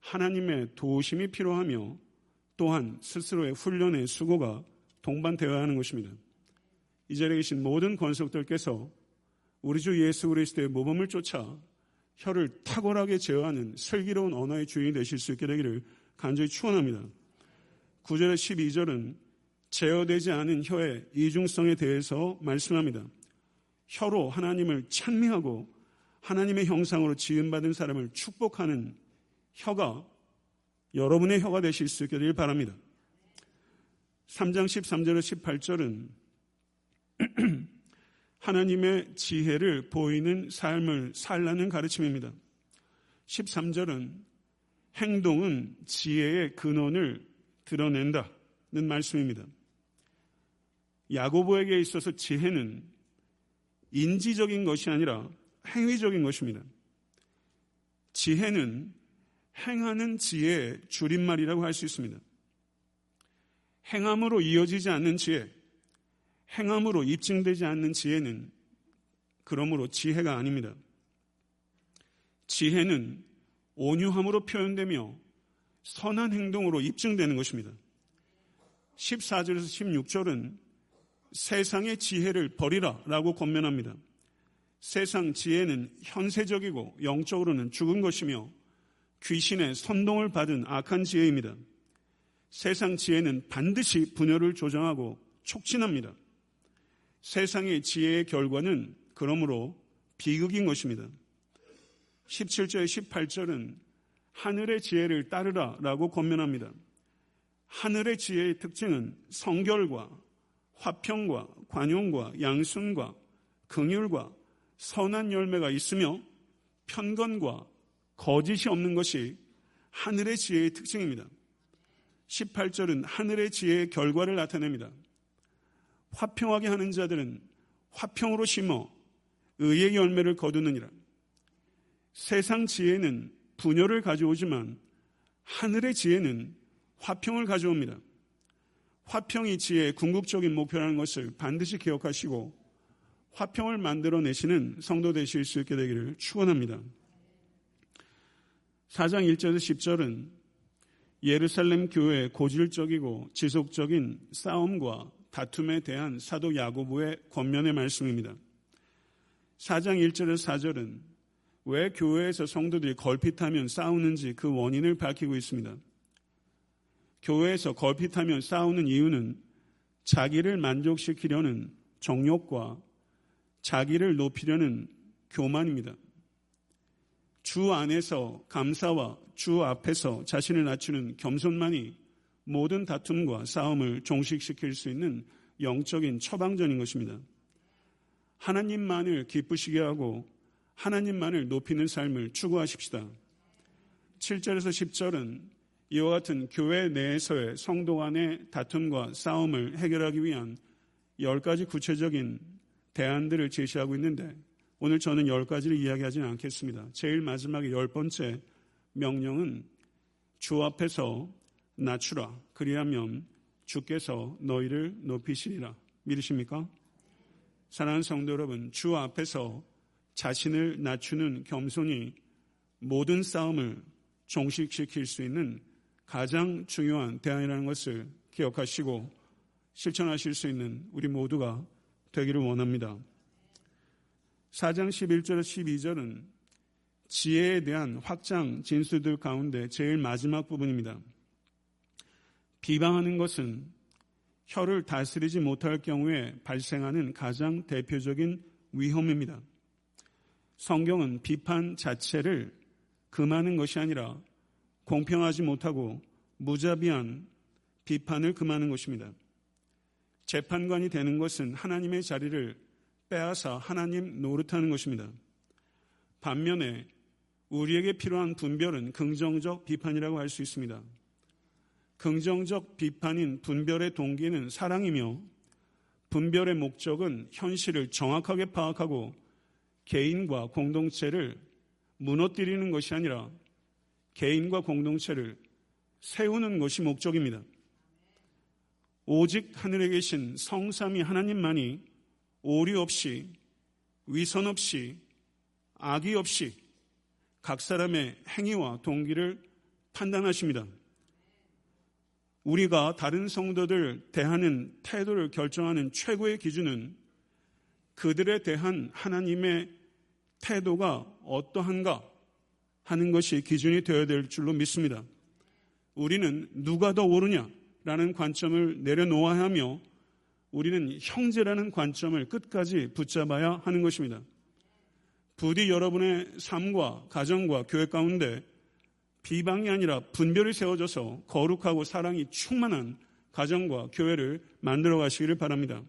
[0.00, 1.96] 하나님의 도심이 필요하며
[2.56, 4.64] 또한 스스로의 훈련의 수고가
[5.02, 6.10] 동반되어야 하는 것입니다.
[7.08, 8.90] 이 자리에 계신 모든 권속들께서
[9.62, 11.58] 우리 주 예수 그리스도의 모범을 쫓아
[12.16, 15.82] 혀를 탁월하게 제어하는 슬기로운 언어의 주인이 되실 수 있게 되기를
[16.16, 17.02] 간절히 축원합니다.
[18.04, 19.16] 9절에 12절은
[19.70, 23.06] 제어되지 않은 혀의 이중성에 대해서 말씀합니다.
[23.86, 25.72] 혀로 하나님을 찬미하고
[26.20, 28.96] 하나님의 형상으로 지음받은 사람을 축복하는
[29.54, 30.06] 혀가
[30.94, 32.74] 여러분의 혀가 되실 수 있기를 바랍니다.
[34.26, 36.08] 3장 13절에 18절은
[38.40, 42.32] 하나님의 지혜를 보이는 삶을 살라는 가르침입니다.
[43.26, 44.12] 13절은
[44.96, 47.24] 행동은 지혜의 근원을
[47.64, 49.46] 드러낸다는 말씀입니다.
[51.12, 52.82] 야고보에게 있어서 지혜는
[53.92, 55.28] 인지적인 것이 아니라
[55.68, 56.62] 행위적인 것입니다.
[58.12, 58.92] 지혜는
[59.66, 62.18] 행하는 지혜의 줄임말이라고 할 수 있습니다.
[63.92, 65.50] 행함으로 이어지지 않는 지혜,
[66.58, 68.50] 행함으로 입증되지 않는 지혜는
[69.44, 70.74] 그러므로 지혜가 아닙니다.
[72.46, 73.24] 지혜는
[73.76, 75.16] 온유함으로 표현되며
[75.82, 77.72] 선한 행동으로 입증되는 것입니다.
[78.96, 80.58] 14절에서 16절은
[81.32, 83.96] 세상의 지혜를 버리라 라고 권면합니다.
[84.80, 88.50] 세상 지혜는 현세적이고 영적으로는 죽은 것이며
[89.22, 91.54] 귀신의 선동을 받은 악한 지혜입니다.
[92.48, 96.12] 세상 지혜는 반드시 분열을 조정하고 촉진합니다.
[97.22, 99.80] 세상의 지혜의 결과는 그러므로
[100.18, 101.08] 비극인 것입니다.
[102.26, 103.76] 17절, 18절은
[104.32, 106.72] 하늘의 지혜를 따르라 라고 권면합니다.
[107.66, 110.10] 하늘의 지혜의 특징은 성결과
[110.74, 113.14] 화평과 관용과 양순과
[113.68, 114.32] 긍휼과
[114.78, 116.20] 선한 열매가 있으며
[116.86, 117.66] 편건과
[118.16, 119.36] 거짓이 없는 것이
[119.90, 121.26] 하늘의 지혜의 특징입니다.
[122.28, 124.90] 18절은 하늘의 지혜의 결과를 나타냅니다.
[126.12, 127.40] 화평하게 하는 자들은
[127.90, 128.90] 화평으로 심어
[129.58, 130.88] 의의 열매를 거두느니라.
[132.12, 134.78] 세상 지혜는 분열을 가져오지만
[135.44, 136.54] 하늘의 지혜는
[136.98, 137.98] 화평을 가져옵니다.
[139.04, 142.56] 화평이 지혜의 궁극적인 목표라는 것을 반드시 기억하시고
[143.32, 146.80] 화평을 만들어내시는 성도 되실 수 있게 되기를 축원합니다.
[148.88, 150.28] 4장 1절에서 10절은
[151.22, 158.34] 예루살렘 교회의 고질적이고 지속적인 싸움과 다툼에 대한 사도 야고보의 권면의 말씀입니다.
[159.58, 161.00] 4장 1절에서 4절은
[161.66, 165.76] 왜 교회에서 성도들이 걸핏하면 싸우는지 그 원인을 밝히고 있습니다.
[167.22, 169.40] 교회에서 걸핏하면 싸우는 이유는
[170.04, 172.80] 자기를 만족시키려는 정욕과
[173.62, 174.88] 자기를 높이려는
[175.30, 175.94] 교만입니다.
[177.42, 181.99] 주 안에서 감사와 주 앞에서 자신을 낮추는 겸손만이
[182.50, 185.24] 모든 다툼과 싸움을 종식시킬 수 있는
[185.60, 187.20] 영적인 처방전인 것입니다.
[188.38, 190.28] 하나님만을 기쁘시게 하고
[190.74, 193.08] 하나님만을 높이는 삶을 추구하십시다.
[194.18, 195.42] 7절에서 10절은
[195.90, 200.56] 이와 같은 교회 내에서의 성도 간의 다툼과 싸움을 해결하기 위한
[201.20, 202.40] 10가지 구체적인
[202.94, 204.34] 대안들을 제시하고 있는데
[204.80, 206.88] 오늘 저는 열 가지를 이야기하지는 않겠습니다.
[206.94, 208.40] 제일 마지막에 열 번째
[208.94, 209.64] 명령은
[210.38, 211.39] 주 앞에서
[211.80, 212.38] 낮추라.
[212.52, 213.26] 그리하면
[213.64, 215.74] 주께서 너희를 높이시리라.
[216.04, 216.68] 믿으십니까?
[217.70, 219.64] 사랑하는 성도 여러분, 주 앞에서
[220.14, 222.12] 자신을 낮추는 겸손이
[222.80, 223.82] 모든 싸움을
[224.26, 225.60] 종식시킬 수 있는
[226.04, 229.10] 가장 중요한 대안이라는 것을 기억하시고
[229.72, 231.64] 실천하실 수 있는 우리 모두가
[232.12, 232.98] 되기를 원합니다.
[234.50, 236.24] 4장 11절 12절은
[237.06, 241.00] 지혜에 대한 확장 진수들 가운데 제일 마지막 부분입니다.
[242.60, 243.66] 비방하는 것은
[244.46, 248.42] 혀를 다스리지 못할 경우에 발생하는 가장 대표적인
[248.72, 249.40] 위험입니다.
[250.56, 252.52] 성경은 비판 자체를
[253.10, 254.20] 금하는 것이 아니라
[254.84, 256.02] 공평하지 못하고
[256.36, 257.26] 무자비한
[257.84, 259.12] 비판을 금하는 것입니다.
[260.26, 262.56] 재판관이 되는 것은 하나님의 자리를
[263.08, 265.10] 빼앗아 하나님 노릇하는 것입니다.
[266.20, 266.86] 반면에
[267.48, 270.80] 우리에게 필요한 분별은 긍정적 비판이라고 할 수 있습니다.
[272.00, 275.20] 긍정적 비판인 분별의 동기는 사랑이며
[276.08, 279.14] 분별의 목적은 현실을 정확하게 파악하고
[279.84, 281.38] 개인과 공동체를
[281.98, 283.30] 무너뜨리는 것이 아니라
[284.14, 285.36] 개인과 공동체를
[286.00, 287.42] 세우는 것이 목적입니다.
[289.04, 291.80] 오직 하늘에 계신 성삼이 하나님만이
[292.40, 293.28] 오류 없이
[294.06, 294.96] 위선 없이
[295.74, 296.56] 악의 없이
[297.42, 299.42] 각 사람의 행위와 동기를
[299.92, 300.79] 판단하십니다.
[302.44, 306.96] 우리가 다른 성도들 대하는 태도를 결정하는 최고의 기준은
[307.94, 309.68] 그들에 대한 하나님의
[310.40, 312.02] 태도가 어떠한가
[312.82, 315.04] 하는 것이 기준이 되어야 될 줄로 믿습니다.
[315.94, 319.80] 우리는 누가 더 옳으냐라는 관점을 내려놓아야 하며
[320.50, 324.22] 우리는 형제라는 관점을 끝까지 붙잡아야 하는 것입니다.
[325.36, 328.42] 부디 여러분의 삶과 가정과 교회 가운데
[329.22, 332.98] 비방이 아니라 분별이 세워져서 거룩하고 사랑이 충만한
[333.32, 335.82] 가정과 교회를 만들어 가시기를 바랍니다.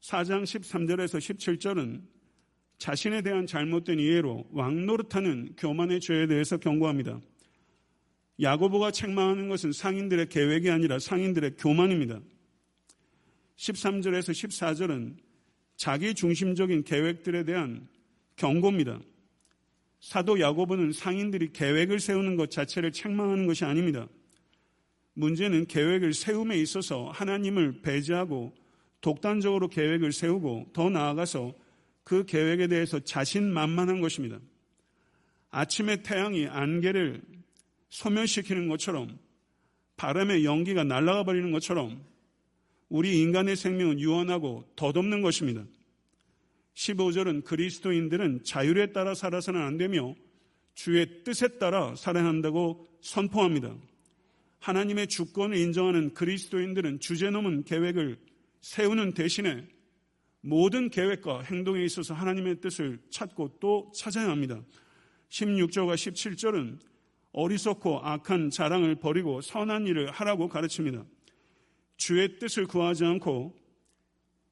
[0.00, 2.02] 4장 13절에서 17절은
[2.78, 7.20] 자신에 대한 잘못된 이해로 왕노릇하는 교만의 죄에 대해서 경고합니다.
[8.40, 12.20] 야고보가 책망하는 것은 상인들의 계획이 아니라 상인들의 교만입니다.
[13.56, 15.16] 13절에서 14절은
[15.76, 17.86] 자기 중심적인 계획들에 대한
[18.36, 19.00] 경고입니다.
[20.02, 24.08] 사도 야고보는 상인들이 계획을 세우는 것 자체를 책망하는 것이 아닙니다.
[25.14, 28.52] 문제는 계획을 세움에 있어서 하나님을 배제하고
[29.00, 31.54] 독단적으로 계획을 세우고 더 나아가서
[32.02, 34.40] 그 계획에 대해서 자신만만한 것입니다.
[35.50, 37.22] 아침에 태양이 안개를
[37.90, 39.18] 소멸시키는 것처럼
[39.96, 42.04] 바람의 연기가 날아가 버리는 것처럼
[42.88, 45.64] 우리 인간의 생명은 유한하고 덧없는 것입니다.
[46.74, 50.14] 15절은 그리스도인들은 자율에 따라 살아서는 안 되며
[50.74, 53.74] 주의 뜻에 따라 살아야 한다고 선포합니다.
[54.60, 58.18] 하나님의 주권을 인정하는 그리스도인들은 주제넘은 계획을
[58.60, 59.66] 세우는 대신에
[60.40, 64.62] 모든 계획과 행동에 있어서 하나님의 뜻을 찾고 또 찾아야 합니다.
[65.30, 66.78] 16절과 17절은
[67.32, 71.04] 어리석고 악한 자랑을 버리고 선한 일을 하라고 가르칩니다.
[71.96, 73.56] 주의 뜻을 구하지 않고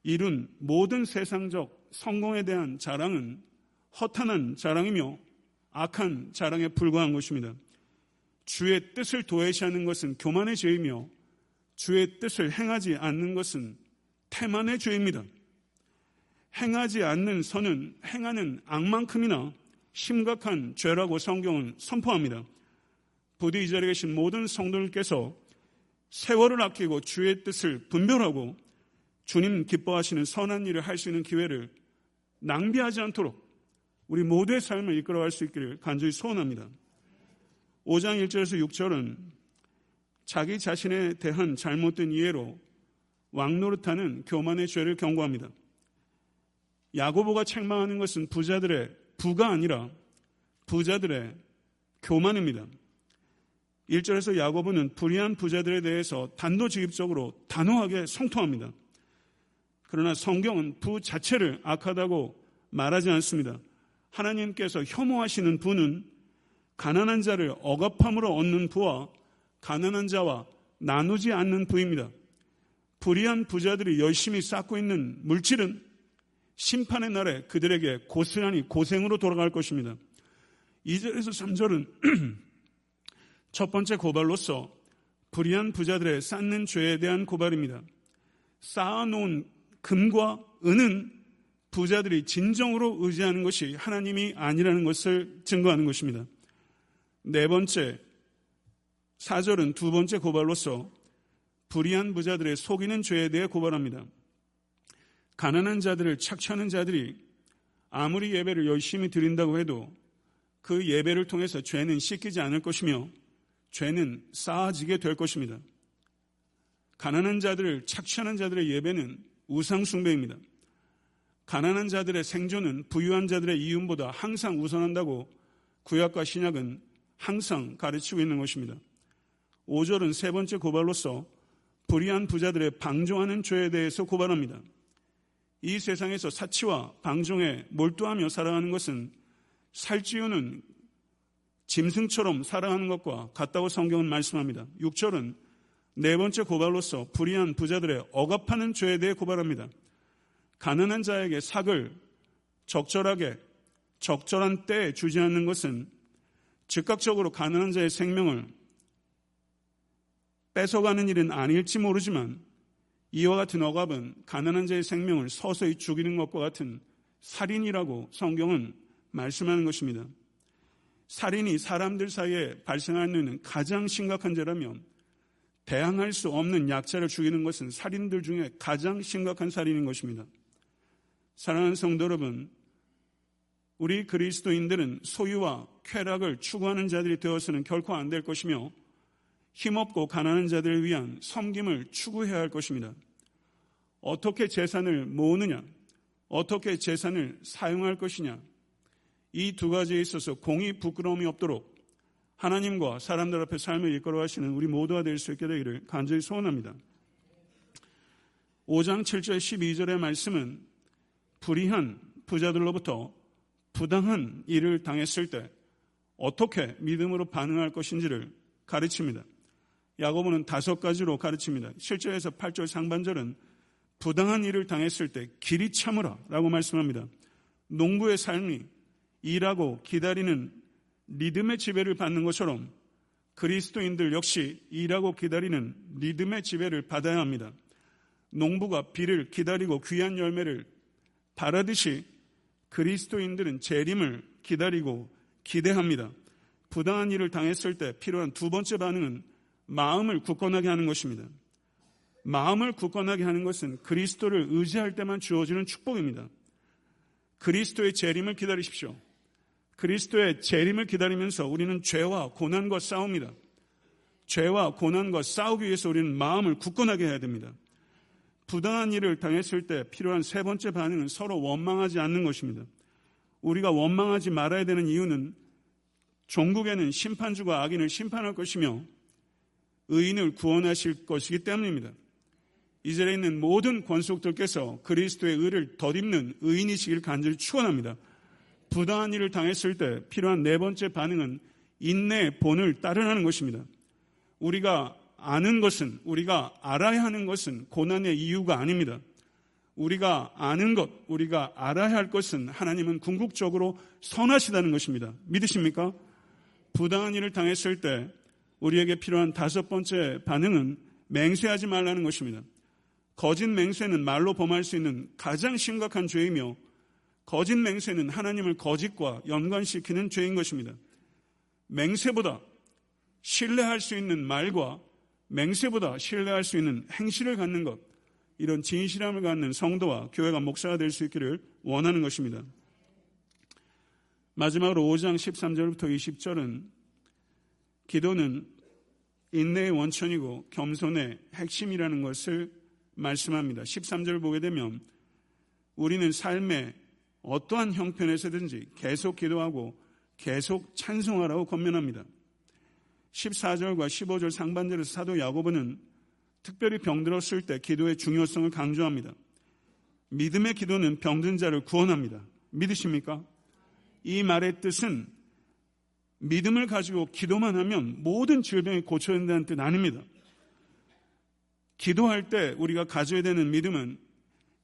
[0.03, 3.43] 이룬 모든 세상적 성공에 대한 자랑은
[4.01, 5.19] 허탄한 자랑이며
[5.73, 7.55] 악한 자랑에 불과한 것입니다.
[8.45, 11.09] 주의 뜻을 도외시하는 것은 교만의 죄이며
[11.77, 13.77] 주의 뜻을 행하지 않는 것은
[14.31, 15.23] 태만의 죄입니다.
[16.57, 19.53] 행하지 않는 선은 행하는 악만큼이나
[19.93, 22.45] 심각한 죄라고 성경은 선포합니다.
[23.39, 25.37] 부디 이 자리에 계신 모든 성도들께서
[26.11, 28.57] 세월을 아끼고 주의 뜻을 분별하고
[29.31, 31.71] 주님 기뻐하시는 선한 일을 할 수 있는 기회를
[32.41, 33.49] 낭비하지 않도록
[34.09, 36.69] 우리 모두의 삶을 이끌어갈 수 있기를 간절히 소원합니다.
[37.87, 39.17] 5장 1절에서 6절은
[40.25, 42.59] 자기 자신에 대한 잘못된 이해로
[43.31, 45.49] 왕노릇하는 교만의 죄를 경고합니다.
[46.97, 49.91] 야고보가 책망하는 것은 부자들의 부가 아니라
[50.67, 51.37] 부자들의
[52.03, 52.67] 교만입니다.
[53.91, 58.73] 1절에서 야고보는 불의한 부자들에 대해서 단도직입적으로 단호하게 성토합니다.
[59.91, 63.59] 그러나 성경은 부 자체를 악하다고 말하지 않습니다.
[64.11, 66.05] 하나님께서 혐오하시는 부는
[66.77, 69.09] 가난한 자를 억압함으로 얻는 부와
[69.61, 70.47] 가난한 자와
[70.79, 72.09] 나누지 않는 부입니다.
[73.01, 75.83] 불의한 부자들이 열심히 쌓고 있는 물질은
[76.55, 79.97] 심판의 날에 그들에게 고스란히 고생으로 돌아갈 것입니다.
[80.87, 82.37] 2절에서 3절은
[83.51, 84.73] 첫 번째 고발로서
[85.33, 87.83] 불의한 부자들의 쌓는 죄에 대한 고발입니다.
[88.61, 91.11] 쌓아놓은 금과 은은
[91.71, 96.27] 부자들이 진정으로 의지하는 것이 하나님이 아니라는 것을 증거하는 것입니다.
[97.23, 97.99] 네 번째,
[99.19, 100.91] 사절은 두 번째 고발로서
[101.69, 104.05] 불의한 부자들의 속이는 죄에 대해 고발합니다.
[105.37, 107.17] 가난한 자들을 착취하는 자들이
[107.91, 109.95] 아무리 예배를 열심히 드린다고 해도
[110.61, 113.09] 그 예배를 통해서 죄는 씻기지 않을 것이며
[113.71, 115.59] 죄는 쌓아지게 될 것입니다.
[116.99, 120.37] 가난한 자들을 착취하는 자들의 예배는 우상숭배입니다.
[121.45, 125.29] 가난한 자들의 생존은 부유한 자들의 이윤보다 항상 우선한다고
[125.83, 126.81] 구약과 신약은
[127.17, 128.75] 항상 가르치고 있는 것입니다.
[129.67, 131.27] 5절은 세 번째 고발로서
[131.89, 134.61] 불의한 부자들의 방종하는 죄에 대해서 고발합니다.
[135.63, 139.13] 이 세상에서 사치와 방종에 몰두하며 살아가는 것은
[139.73, 140.63] 살찌우는
[141.67, 144.67] 짐승처럼 살아가는 것과 같다고 성경은 말씀합니다.
[144.81, 145.35] 6절은
[145.95, 149.69] 네 번째 고발로서 불의한 부자들의 억압하는 죄에 대해 고발합니다.
[150.59, 151.95] 가난한 자에게 삭을
[152.67, 153.39] 적절하게
[153.99, 155.89] 적절한 때에 주지 않는 것은
[156.69, 158.47] 즉각적으로 가난한 자의 생명을
[160.55, 162.41] 뺏어가는 일은 아닐지 모르지만
[163.13, 166.81] 이와 같은 억압은 가난한 자의 생명을 서서히 죽이는 것과 같은
[167.21, 168.75] 살인이라고 성경은
[169.11, 170.07] 말씀하는 것입니다.
[171.09, 174.85] 살인이 사람들 사이에 발생하는 가장 심각한 죄라면
[175.71, 180.27] 대항할 수 없는 약자를 죽이는 것은 살인들 중에 가장 심각한 살인인 것입니다.
[181.37, 182.51] 사랑하는 성도 여러분,
[183.79, 188.73] 우리 그리스도인들은 소유와 쾌락을 추구하는 자들이 되어서는 결코 안 될 것이며
[189.53, 192.93] 힘없고 가난한 자들을 위한 섬김을 추구해야 할 것입니다.
[194.01, 195.63] 어떻게 재산을 모으느냐,
[196.29, 198.43] 어떻게 재산을 사용할 것이냐,
[199.33, 201.70] 이 두 가지에 있어서 공이 부끄러움이 없도록
[202.41, 206.75] 하나님과 사람들 앞에 삶을 이끌어 가시는 우리 모두가 될 수 있게 되기를 간절히 소원합니다.
[208.67, 210.59] 5장 7절 12절의 말씀은
[211.41, 213.13] 불의한 부자들로부터
[213.75, 215.51] 부당한 일을 당했을 때
[216.17, 218.33] 어떻게 믿음으로 반응할 것인지를
[218.65, 219.23] 가르칩니다.
[219.99, 221.73] 야고보는 다섯 가지로 가르칩니다.
[221.73, 223.37] 7절에서 8절 상반절은
[223.99, 227.07] 부당한 일을 당했을 때 길이 참으라 라고 말씀합니다.
[227.67, 228.63] 농부의 삶이
[229.21, 230.60] 일하고 기다리는
[231.11, 232.71] 리듬의 지배를 받는 것처럼
[233.35, 237.53] 그리스도인들 역시 일하고 기다리는 리듬의 지배를 받아야 합니다.
[238.31, 240.65] 농부가 비를 기다리고 귀한 열매를
[241.35, 242.05] 바라듯이
[242.69, 245.11] 그리스도인들은 재림을 기다리고
[245.43, 246.13] 기대합니다.
[246.69, 249.25] 부당한 일을 당했을 때 필요한 두 번째 반응은
[249.67, 251.25] 마음을 굳건하게 하는 것입니다.
[252.25, 256.29] 마음을 굳건하게 하는 것은 그리스도를 의지할 때만 주어지는 축복입니다.
[257.39, 258.97] 그리스도의 재림을 기다리십시오.
[259.81, 263.33] 그리스도의 재림을 기다리면서 우리는 죄와 고난과 싸웁니다.
[264.27, 267.51] 죄와 고난과 싸우기 위해서 우리는 마음을 굳건하게 해야 됩니다.
[268.47, 272.67] 부당한 일을 당했을 때 필요한 세 번째 반응은 서로 원망하지 않는 것입니다.
[273.41, 275.35] 우리가 원망하지 말아야 되는 이유는
[276.27, 278.85] 종국에는 심판주가 악인을 심판할 것이며
[279.89, 281.91] 의인을 구원하실 것이기 때문입니다.
[282.83, 287.97] 이 자리에 있는 모든 권속들께서 그리스도의 의를 덧입는 의인이시길 간절히 축원합니다.
[288.71, 291.41] 부당한 일을 당했을 때 필요한 네 번째 반응은
[291.81, 293.65] 인내의 본을 따르는 것입니다.
[294.39, 299.01] 우리가 아는 것은 우리가 알아야 하는 것은 고난의 이유가 아닙니다.
[299.77, 305.13] 우리가 아는 것, 우리가 알아야 할 것은 하나님은 궁극적으로 선하시다는 것입니다.
[305.27, 305.93] 믿으십니까?
[306.73, 308.09] 부당한 일을 당했을 때
[308.61, 310.79] 우리에게 필요한 다섯 번째 반응은
[311.09, 312.43] 맹세하지 말라는 것입니다.
[313.17, 316.57] 거짓 맹세는 말로 범할 수 있는 가장 심각한 죄이며
[317.31, 320.77] 거짓 맹세는 하나님을 거짓과 연관시키는 죄인 것입니다.
[321.69, 322.41] 맹세보다
[323.23, 324.81] 신뢰할 수 있는 말과
[325.29, 327.79] 맹세보다 신뢰할 수 있는 행실을 갖는 것,
[328.37, 332.43] 이런 진실함을 갖는 성도와 교회가 목사가 될 수 있기를 원하는 것입니다.
[334.35, 336.65] 마지막으로 5장 13절부터 20절은
[337.87, 338.45] 기도는
[339.31, 342.51] 인내의 원천이고 겸손의 핵심이라는 것을
[342.97, 343.63] 말씀합니다.
[343.63, 344.81] 13절을 보게 되면
[345.77, 346.90] 우리는 삶의
[347.23, 349.77] 어떠한 형편에서든지 계속 기도하고
[350.17, 352.05] 계속 찬송하라고 권면합니다.
[353.13, 355.79] 14절과 15절 상반절에서 사도 야고보는
[356.43, 359.15] 특별히 병들었을 때 기도의 중요성을 강조합니다.
[360.11, 362.25] 믿음의 기도는 병든 자를 구원합니다.
[362.51, 363.25] 믿으십니까?
[364.03, 365.07] 이 말의 뜻은
[366.19, 370.03] 믿음을 가지고 기도만 하면 모든 질병이 고쳐진다는 뜻 아닙니다.
[371.79, 373.99] 기도할 때 우리가 가져야 되는 믿음은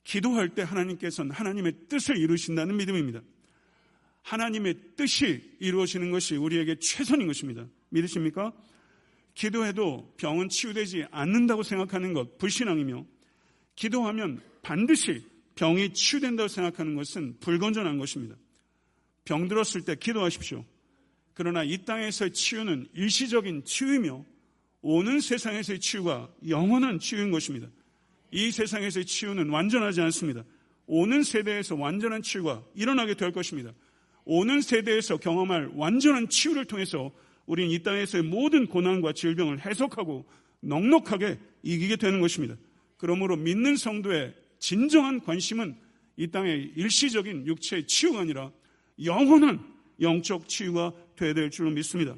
[0.07, 3.21] 기도할 때 하나님께서는 하나님의 뜻을 이루신다는 믿음입니다.
[4.23, 7.67] 하나님의 뜻이 이루어지는 것이 우리에게 최선인 것입니다.
[7.89, 8.53] 믿으십니까?
[9.35, 13.05] 기도해도 병은 치유되지 않는다고 생각하는 것 불신앙이며
[13.75, 15.27] 기도하면 반드시
[15.57, 18.37] 병이 치유된다고 생각하는 것은 불건전한 것입니다.
[19.25, 20.65] 병 들었을 때 기도하십시오.
[21.35, 24.25] 그러나 이 땅에서의 치유는 일시적인 치유이며
[24.83, 27.69] 오는 세상에서의 치유가 영원한 치유인 것입니다.
[28.31, 30.45] 이 세상에서의 치유는 완전하지 않습니다.
[30.87, 33.73] 오는 세대에서 완전한 치유가 일어나게 될 것입니다.
[34.25, 37.13] 오는 세대에서 경험할 완전한 치유를 통해서
[37.47, 40.27] 우리는 이 땅에서의 모든 고난과 질병을 해석하고
[40.61, 42.57] 넉넉하게 이기게 되는 것입니다.
[42.97, 45.77] 그러므로 믿는 성도의 진정한 관심은
[46.17, 48.51] 이 땅의 일시적인 육체의 치유가 아니라
[49.05, 49.61] 영원한
[50.01, 52.17] 영적 치유가 되어야 될 줄로 믿습니다.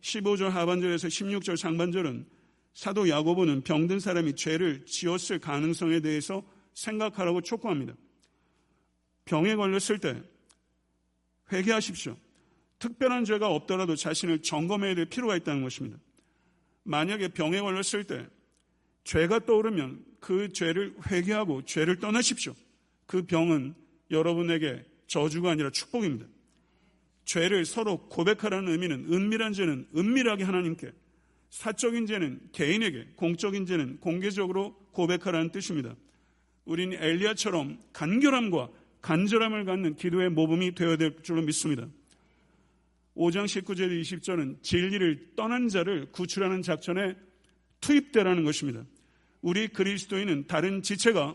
[0.00, 2.26] 15절 하반절에서 16절 상반절은
[2.80, 7.92] 사도 야고보는 병든 사람이 죄를 지었을 가능성에 대해서 생각하라고 촉구합니다.
[9.26, 10.22] 병에 걸렸을 때
[11.52, 12.16] 회개하십시오.
[12.78, 15.98] 특별한 죄가 없더라도 자신을 점검해야 될 필요가 있다는 것입니다.
[16.84, 18.26] 만약에 병에 걸렸을 때
[19.04, 22.54] 죄가 떠오르면 그 죄를 회개하고 죄를 떠나십시오.
[23.04, 23.74] 그 병은
[24.10, 26.24] 여러분에게 저주가 아니라 축복입니다.
[27.26, 30.90] 죄를 서로 고백하라는 의미는 은밀한 죄는 은밀하게 하나님께,
[31.50, 35.94] 사적인 죄는 개인에게, 공적인 죄는 공개적으로 고백하라는 뜻입니다.
[36.64, 38.70] 우린 엘리야처럼 간결함과
[39.02, 41.88] 간절함을 갖는 기도의 모범이 되어야 될 줄로 믿습니다.
[43.16, 47.16] 5장 19절 20절은 진리를 떠난 자를 구출하는 작전에
[47.80, 48.84] 투입되라는 것입니다.
[49.40, 51.34] 우리 그리스도인은 다른 지체가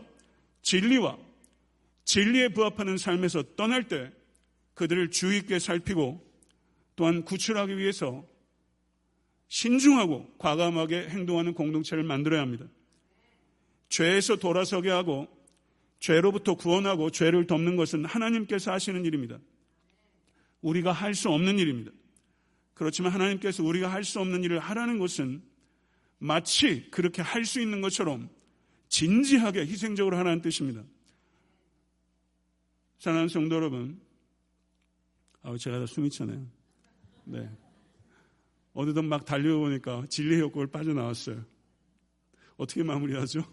[0.62, 1.18] 진리와
[2.04, 4.12] 진리에 부합하는 삶에서 떠날 때
[4.74, 6.24] 그들을 주의 있게 살피고
[6.94, 8.24] 또한 구출하기 위해서
[9.48, 12.66] 신중하고 과감하게 행동하는 공동체를 만들어야 합니다.
[13.88, 15.28] 죄에서 돌아서게 하고
[16.00, 19.38] 죄로부터 구원하고 죄를 덮는 것은 하나님께서 하시는 일입니다.
[20.60, 21.92] 우리가 할 수 없는 일입니다.
[22.74, 25.42] 그렇지만 하나님께서 우리가 할 수 없는 일을 하라는 것은
[26.18, 28.28] 마치 그렇게 할 수 있는 것처럼
[28.88, 30.82] 진지하게 희생적으로 하라는 뜻입니다.
[32.98, 34.00] 사랑하는 성도 여러분,
[35.42, 36.46] 아, 제가 다 숨이 차네요.
[37.24, 37.48] 네.
[38.78, 41.42] 어느덧 막 달려보니까 진리의 효과를 빠져나왔어요.
[42.58, 43.40] 어떻게 마무리하죠?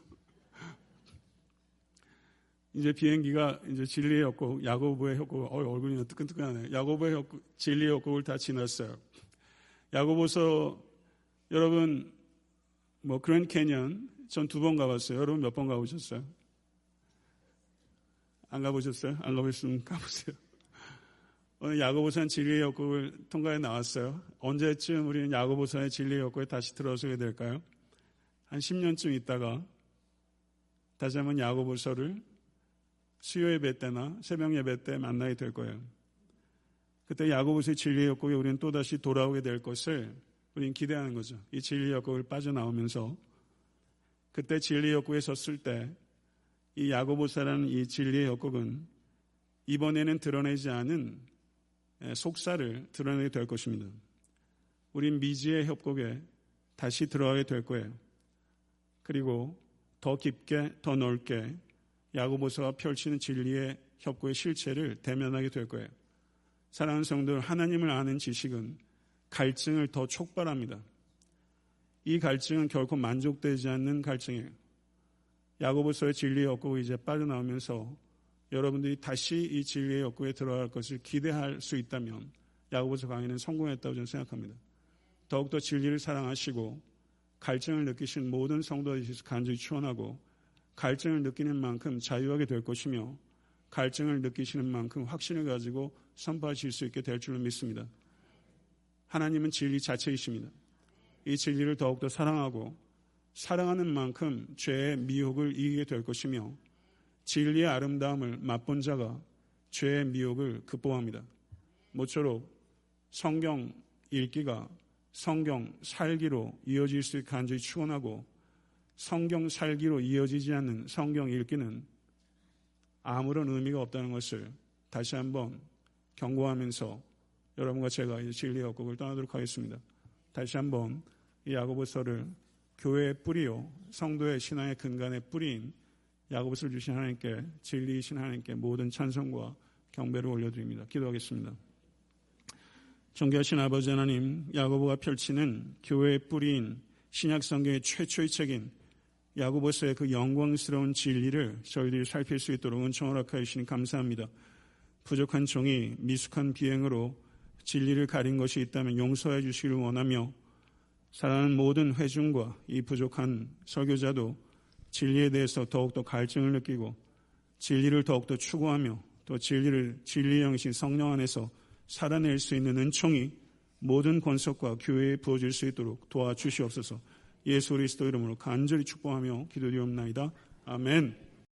[2.73, 6.71] 이제 비행기가 이제 진리의 협곡, 야고보의 협곡, 어, 얼굴이 뜨끈뜨끈하네.
[6.73, 8.97] 야고보의 협곡, 진리의 협곡을 다 지났어요.
[9.93, 10.83] 야고보서
[11.51, 12.11] 여러분
[13.01, 15.19] 뭐 그랜 캐년 전 두 번 가봤어요.
[15.19, 16.21] 여러분 몇 번 가보셨어요?
[18.49, 19.17] 안 가보셨어요?
[19.21, 20.35] 안 가보셨으면 가보세요.
[21.65, 24.21] 오늘 야고보산 진리의 협곡을 통과해 나왔어요.
[24.39, 27.61] 언제쯤 우리는 야고보산의 진리의 협곡에 다시 들어서게 될까요?
[28.47, 29.65] 한 10년쯤 있다가
[30.97, 32.21] 다시 한번 야고보서를
[33.21, 35.81] 수요 예배 때나 새벽 예배 때 만나게 될 거예요.
[37.07, 40.13] 그때 야고보스의 진리의 역곡에 우리는 또다시 돌아오게 될 것을
[40.55, 41.39] 우리는 기대하는 거죠.
[41.53, 43.15] 이 진리의 역곡을 빠져나오면서
[44.33, 45.89] 그때 진리의 역곡에 섰을 때
[46.75, 48.85] 이 야고보사라는 이 진리의 역곡은
[49.67, 51.32] 이번에는 드러내지 않은
[52.15, 53.87] 속사를 드러내게 될 것입니다.
[54.93, 56.21] 우린 미지의 협곡에
[56.75, 57.91] 다시 들어가게 될 거예요.
[59.01, 59.59] 그리고
[60.01, 61.55] 더 깊게, 더 넓게
[62.15, 65.87] 야고보서가 펼치는 진리의 협고의 실체를 대면하게 될 거예요.
[66.71, 68.77] 사랑하는 성도들, 하나님을 아는 지식은
[69.29, 70.83] 갈증을 더 촉발합니다.
[72.05, 74.49] 이 갈증은 결코 만족되지 않는 갈증이에요.
[75.61, 77.95] 야고보서의 진리의 역고 이제 빠져나오면서
[78.53, 82.31] 여러분들이 다시 이 진리의 역고에 들어갈 것을 기대할 수 있다면
[82.71, 84.55] 야고보서 강의는 성공했다고 저는 생각합니다.
[85.27, 86.79] 더욱더 진리를 사랑하시고
[87.39, 90.19] 갈증을 느끼신 모든 성도들이 간절히 추원하고
[90.75, 93.17] 갈증을 느끼는 만큼 자유하게 될 것이며
[93.71, 97.87] 갈증을 느끼시는 만큼 확신을 가지고 선포하실 수 있게 될 줄로 믿습니다.
[99.07, 100.49] 하나님은 진리 자체이십니다.
[101.25, 102.77] 이 진리를 더욱더 사랑하고
[103.33, 106.55] 사랑하는 만큼 죄의 미혹을 이기게 될 것이며
[107.25, 109.19] 진리의 아름다움을 맛본 자가
[109.71, 111.23] 죄의 미혹을 극복합니다.
[111.91, 112.51] 모쪼록
[113.09, 113.73] 성경
[114.11, 114.69] 읽기가
[115.11, 118.25] 성경 살기로 이어질 수 있게 간절히 축원하고
[118.95, 121.83] 성경 살기로 이어지지 않는 성경 읽기는
[123.03, 124.51] 아무런 의미가 없다는 것을
[124.89, 125.59] 다시 한번
[126.15, 127.01] 경고하면서
[127.57, 129.77] 여러분과 제가 이제 진리의 억곡을 떠나도록 하겠습니다.
[130.31, 131.03] 다시 한번
[131.45, 132.27] 이 야고보서를
[132.77, 135.73] 교회의 뿌리요 성도의 신앙의 근간의 뿌리인
[136.33, 139.55] 야고보서를 주신 하나님께 진리이신 하나님께 모든 찬성과
[139.91, 140.85] 경배를 올려드립니다.
[140.89, 141.53] 기도하겠습니다.
[143.13, 146.81] 존귀하신 아버지 하나님, 야고보가 펼치는 교회의 뿌리인
[147.11, 148.71] 신약 성경의 최초의 책인
[149.37, 154.27] 야고보서의 그 영광스러운 진리를 저희들이 살필 수 있도록 은총을 허락하여 주시니 감사합니다.
[155.03, 157.15] 부족한 종이 미숙한 비행으로
[157.63, 160.33] 진리를 가린 것이 있다면 용서해 주시기를 원하며
[161.11, 164.35] 사랑하는 모든 회중과 이 부족한 설교자도
[164.93, 166.95] 진리에 대해서 더욱더 갈증을 느끼고
[167.57, 171.49] 진리를 더욱더 추구하며 또 진리를 진리 영신 성령 안에서
[171.87, 173.31] 살아낼 수 있는 은총이
[173.79, 177.01] 모든 권속과 교회에 부어질 수 있도록 도와주시옵소서
[177.47, 180.31] 예수 그리스도 이름으로 간절히 축복하며 기도드리옵나이다.
[180.65, 181.32] 아멘.